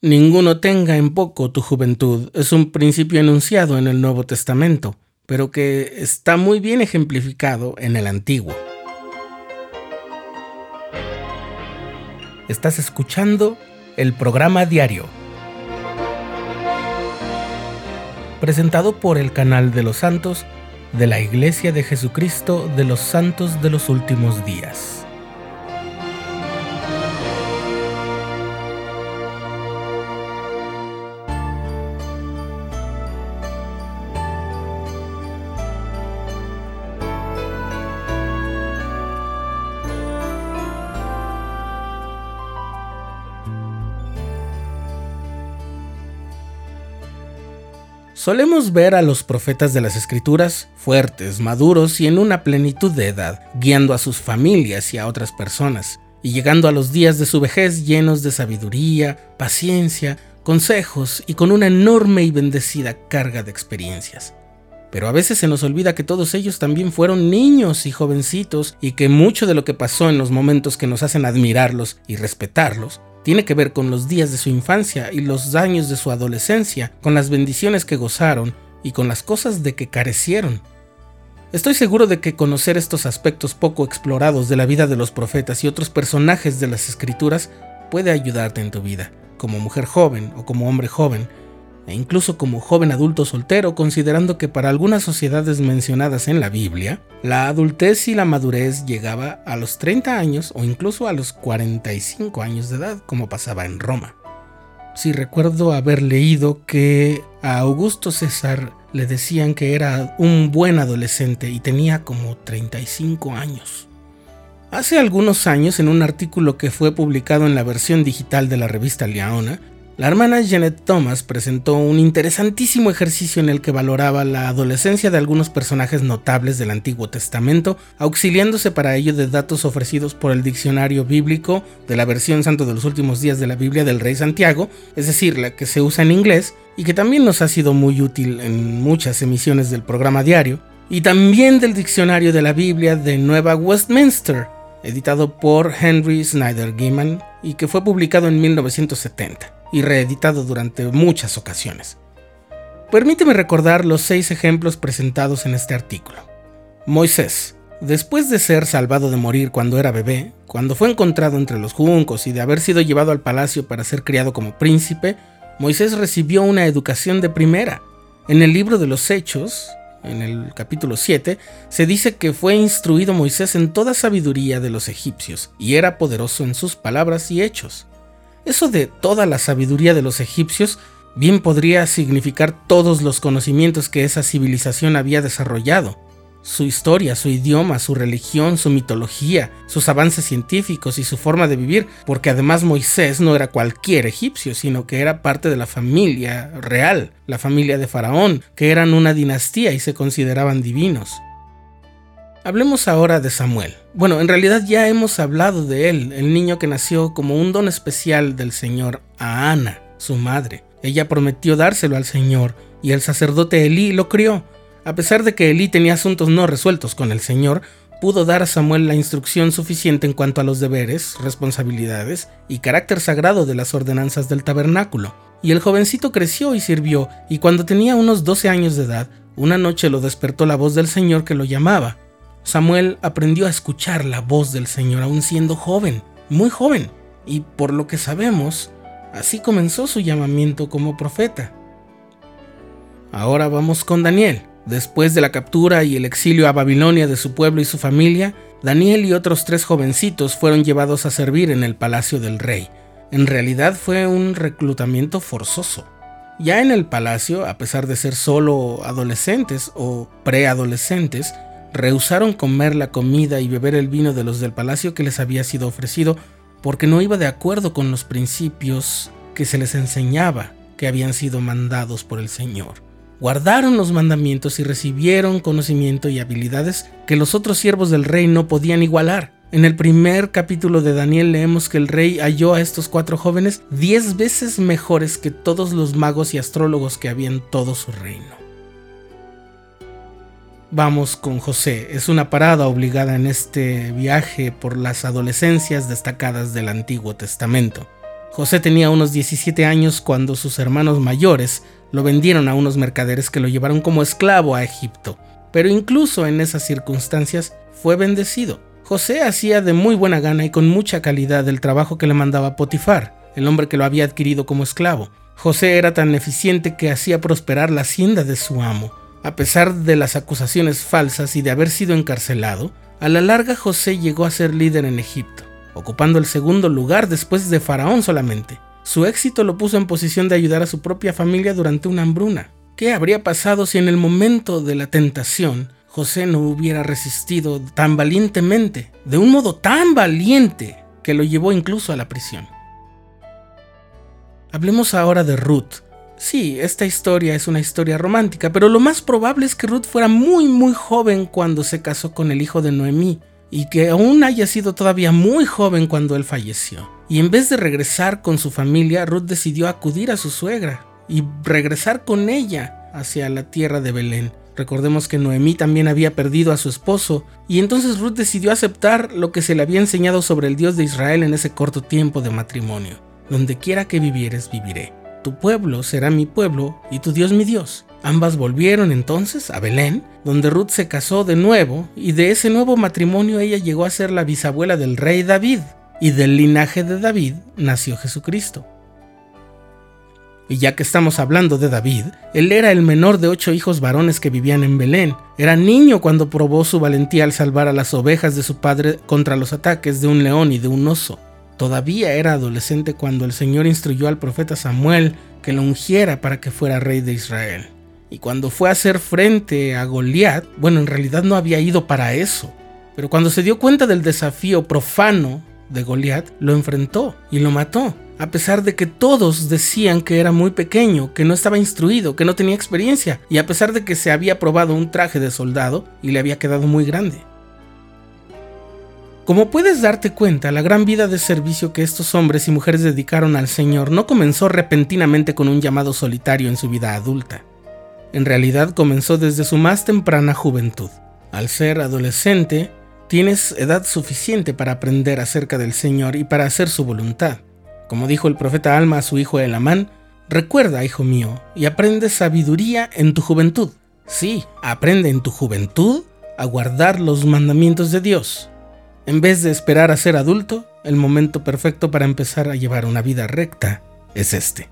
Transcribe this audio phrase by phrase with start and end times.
[0.00, 4.94] Ninguno tenga en poco tu juventud es un principio enunciado en el Nuevo Testamento,
[5.26, 8.54] pero que está muy bien ejemplificado en el Antiguo.
[12.48, 13.58] Estás escuchando
[13.96, 15.06] el programa diario,
[18.40, 20.46] presentado por el canal de los santos
[20.92, 25.07] de la Iglesia de Jesucristo de los Santos de los Últimos Días.
[48.18, 53.06] Solemos ver a los profetas de las escrituras fuertes, maduros y en una plenitud de
[53.06, 57.26] edad, guiando a sus familias y a otras personas, y llegando a los días de
[57.26, 63.52] su vejez llenos de sabiduría, paciencia, consejos y con una enorme y bendecida carga de
[63.52, 64.34] experiencias.
[64.90, 68.92] Pero a veces se nos olvida que todos ellos también fueron niños y jovencitos y
[68.92, 73.00] que mucho de lo que pasó en los momentos que nos hacen admirarlos y respetarlos
[73.28, 76.92] tiene que ver con los días de su infancia y los años de su adolescencia,
[77.02, 80.62] con las bendiciones que gozaron y con las cosas de que carecieron.
[81.52, 85.62] Estoy seguro de que conocer estos aspectos poco explorados de la vida de los profetas
[85.62, 87.50] y otros personajes de las escrituras
[87.90, 91.28] puede ayudarte en tu vida, como mujer joven o como hombre joven,
[91.88, 97.00] e incluso como joven adulto soltero, considerando que para algunas sociedades mencionadas en la Biblia,
[97.22, 102.42] la adultez y la madurez llegaba a los 30 años o incluso a los 45
[102.42, 104.14] años de edad, como pasaba en Roma.
[104.94, 111.48] Si recuerdo haber leído que a Augusto César le decían que era un buen adolescente
[111.48, 113.88] y tenía como 35 años.
[114.70, 118.68] Hace algunos años, en un artículo que fue publicado en la versión digital de la
[118.68, 119.60] revista Leona,
[119.98, 125.18] la hermana Janet Thomas presentó un interesantísimo ejercicio en el que valoraba la adolescencia de
[125.18, 131.04] algunos personajes notables del Antiguo Testamento, auxiliándose para ello de datos ofrecidos por el diccionario
[131.04, 134.70] bíblico de la versión Santo de los Últimos Días de la Biblia del Rey Santiago,
[134.94, 138.00] es decir, la que se usa en inglés y que también nos ha sido muy
[138.00, 143.18] útil en muchas emisiones del programa diario, y también del diccionario de la Biblia de
[143.18, 144.46] Nueva Westminster,
[144.84, 151.38] editado por Henry Snyder Gaiman y que fue publicado en 1970 y reeditado durante muchas
[151.38, 151.98] ocasiones.
[152.90, 156.18] Permíteme recordar los seis ejemplos presentados en este artículo.
[156.86, 161.74] Moisés, después de ser salvado de morir cuando era bebé, cuando fue encontrado entre los
[161.74, 165.16] juncos y de haber sido llevado al palacio para ser criado como príncipe,
[165.58, 167.82] Moisés recibió una educación de primera.
[168.28, 169.68] En el libro de los Hechos,
[170.02, 174.88] en el capítulo 7, se dice que fue instruido Moisés en toda sabiduría de los
[174.88, 177.86] egipcios y era poderoso en sus palabras y hechos.
[178.48, 180.78] Eso de toda la sabiduría de los egipcios
[181.14, 185.98] bien podría significar todos los conocimientos que esa civilización había desarrollado.
[186.40, 191.56] Su historia, su idioma, su religión, su mitología, sus avances científicos y su forma de
[191.56, 196.50] vivir, porque además Moisés no era cualquier egipcio, sino que era parte de la familia
[196.58, 201.10] real, la familia de Faraón, que eran una dinastía y se consideraban divinos.
[202.48, 203.74] Hablemos ahora de Samuel.
[203.92, 207.68] Bueno, en realidad ya hemos hablado de él, el niño que nació como un don
[207.68, 210.64] especial del Señor a Ana, su madre.
[210.82, 214.44] Ella prometió dárselo al Señor y el sacerdote Elí lo crió.
[214.86, 217.60] A pesar de que Elí tenía asuntos no resueltos con el Señor,
[218.00, 223.00] pudo dar a Samuel la instrucción suficiente en cuanto a los deberes, responsabilidades y carácter
[223.00, 225.14] sagrado de las ordenanzas del tabernáculo.
[225.42, 229.58] Y el jovencito creció y sirvió, y cuando tenía unos 12 años de edad, una
[229.58, 231.98] noche lo despertó la voz del Señor que lo llamaba.
[232.48, 236.90] Samuel aprendió a escuchar la voz del Señor aún siendo joven, muy joven,
[237.26, 238.70] y por lo que sabemos,
[239.12, 241.52] así comenzó su llamamiento como profeta.
[243.12, 244.46] Ahora vamos con Daniel.
[244.64, 248.34] Después de la captura y el exilio a Babilonia de su pueblo y su familia,
[248.62, 252.70] Daniel y otros tres jovencitos fueron llevados a servir en el palacio del rey.
[253.10, 255.84] En realidad fue un reclutamiento forzoso.
[256.38, 261.34] Ya en el palacio, a pesar de ser solo adolescentes o preadolescentes,
[261.78, 265.44] rehusaron comer la comida y beber el vino de los del palacio que les había
[265.44, 266.16] sido ofrecido
[266.60, 271.40] porque no iba de acuerdo con los principios que se les enseñaba que habían sido
[271.40, 272.82] mandados por el Señor.
[273.20, 278.48] Guardaron los mandamientos y recibieron conocimiento y habilidades que los otros siervos del rey no
[278.48, 279.32] podían igualar.
[279.50, 283.62] En el primer capítulo de Daniel leemos que el rey halló a estos cuatro jóvenes
[283.70, 288.37] diez veces mejores que todos los magos y astrólogos que había en todo su reino.
[290.70, 291.88] Vamos con José.
[291.92, 297.86] Es una parada obligada en este viaje por las adolescencias destacadas del Antiguo Testamento.
[298.32, 303.40] José tenía unos 17 años cuando sus hermanos mayores lo vendieron a unos mercaderes que
[303.40, 305.18] lo llevaron como esclavo a Egipto.
[305.52, 308.60] Pero incluso en esas circunstancias fue bendecido.
[308.84, 312.56] José hacía de muy buena gana y con mucha calidad el trabajo que le mandaba
[312.56, 315.08] Potifar, el hombre que lo había adquirido como esclavo.
[315.34, 318.92] José era tan eficiente que hacía prosperar la hacienda de su amo.
[319.28, 323.98] A pesar de las acusaciones falsas y de haber sido encarcelado, a la larga José
[323.98, 325.42] llegó a ser líder en Egipto,
[325.74, 328.58] ocupando el segundo lugar después de Faraón solamente.
[328.84, 332.52] Su éxito lo puso en posición de ayudar a su propia familia durante una hambruna.
[332.74, 337.98] ¿Qué habría pasado si en el momento de la tentación José no hubiera resistido tan
[337.98, 342.48] valientemente, de un modo tan valiente que lo llevó incluso a la prisión?
[344.52, 345.82] Hablemos ahora de Ruth,
[346.18, 350.08] Sí, esta historia es una historia romántica, pero lo más probable es que Ruth fuera
[350.08, 353.20] muy muy joven cuando se casó con el hijo de Noemí
[353.50, 356.90] y que aún haya sido todavía muy joven cuando él falleció.
[357.08, 361.22] Y en vez de regresar con su familia, Ruth decidió acudir a su suegra y
[361.44, 364.32] regresar con ella hacia la tierra de Belén.
[364.56, 369.30] Recordemos que Noemí también había perdido a su esposo, y entonces Ruth decidió aceptar lo
[369.30, 372.30] que se le había enseñado sobre el Dios de Israel en ese corto tiempo de
[372.30, 372.98] matrimonio.
[373.30, 374.92] Donde quiera que vivieres, viviré
[375.28, 377.84] tu pueblo será mi pueblo y tu Dios mi Dios.
[378.02, 382.78] Ambas volvieron entonces a Belén, donde Ruth se casó de nuevo, y de ese nuevo
[382.78, 385.58] matrimonio ella llegó a ser la bisabuela del rey David,
[386.00, 388.64] y del linaje de David nació Jesucristo.
[390.48, 394.20] Y ya que estamos hablando de David, él era el menor de ocho hijos varones
[394.20, 395.14] que vivían en Belén.
[395.36, 399.36] Era niño cuando probó su valentía al salvar a las ovejas de su padre contra
[399.36, 401.18] los ataques de un león y de un oso.
[401.58, 406.52] Todavía era adolescente cuando el Señor instruyó al profeta Samuel que lo ungiera para que
[406.52, 407.66] fuera rey de Israel.
[408.10, 412.14] Y cuando fue a hacer frente a Goliat, bueno, en realidad no había ido para
[412.14, 412.54] eso,
[412.94, 417.92] pero cuando se dio cuenta del desafío profano de Goliat, lo enfrentó y lo mató,
[418.18, 422.24] a pesar de que todos decían que era muy pequeño, que no estaba instruido, que
[422.24, 425.84] no tenía experiencia, y a pesar de que se había probado un traje de soldado
[426.02, 427.27] y le había quedado muy grande.
[429.28, 433.36] Como puedes darte cuenta, la gran vida de servicio que estos hombres y mujeres dedicaron
[433.36, 437.44] al Señor no comenzó repentinamente con un llamado solitario en su vida adulta.
[438.14, 440.88] En realidad comenzó desde su más temprana juventud.
[441.30, 442.70] Al ser adolescente,
[443.06, 447.40] tienes edad suficiente para aprender acerca del Señor y para hacer su voluntad.
[447.86, 449.90] Como dijo el profeta Alma a su hijo Elamán,
[450.30, 453.72] recuerda, hijo mío, y aprende sabiduría en tu juventud.
[454.06, 456.04] Sí, aprende en tu juventud
[456.38, 458.48] a guardar los mandamientos de Dios
[459.08, 463.00] en vez de esperar a ser adulto, el momento perfecto para empezar a llevar una
[463.00, 463.80] vida recta
[464.14, 464.68] es este.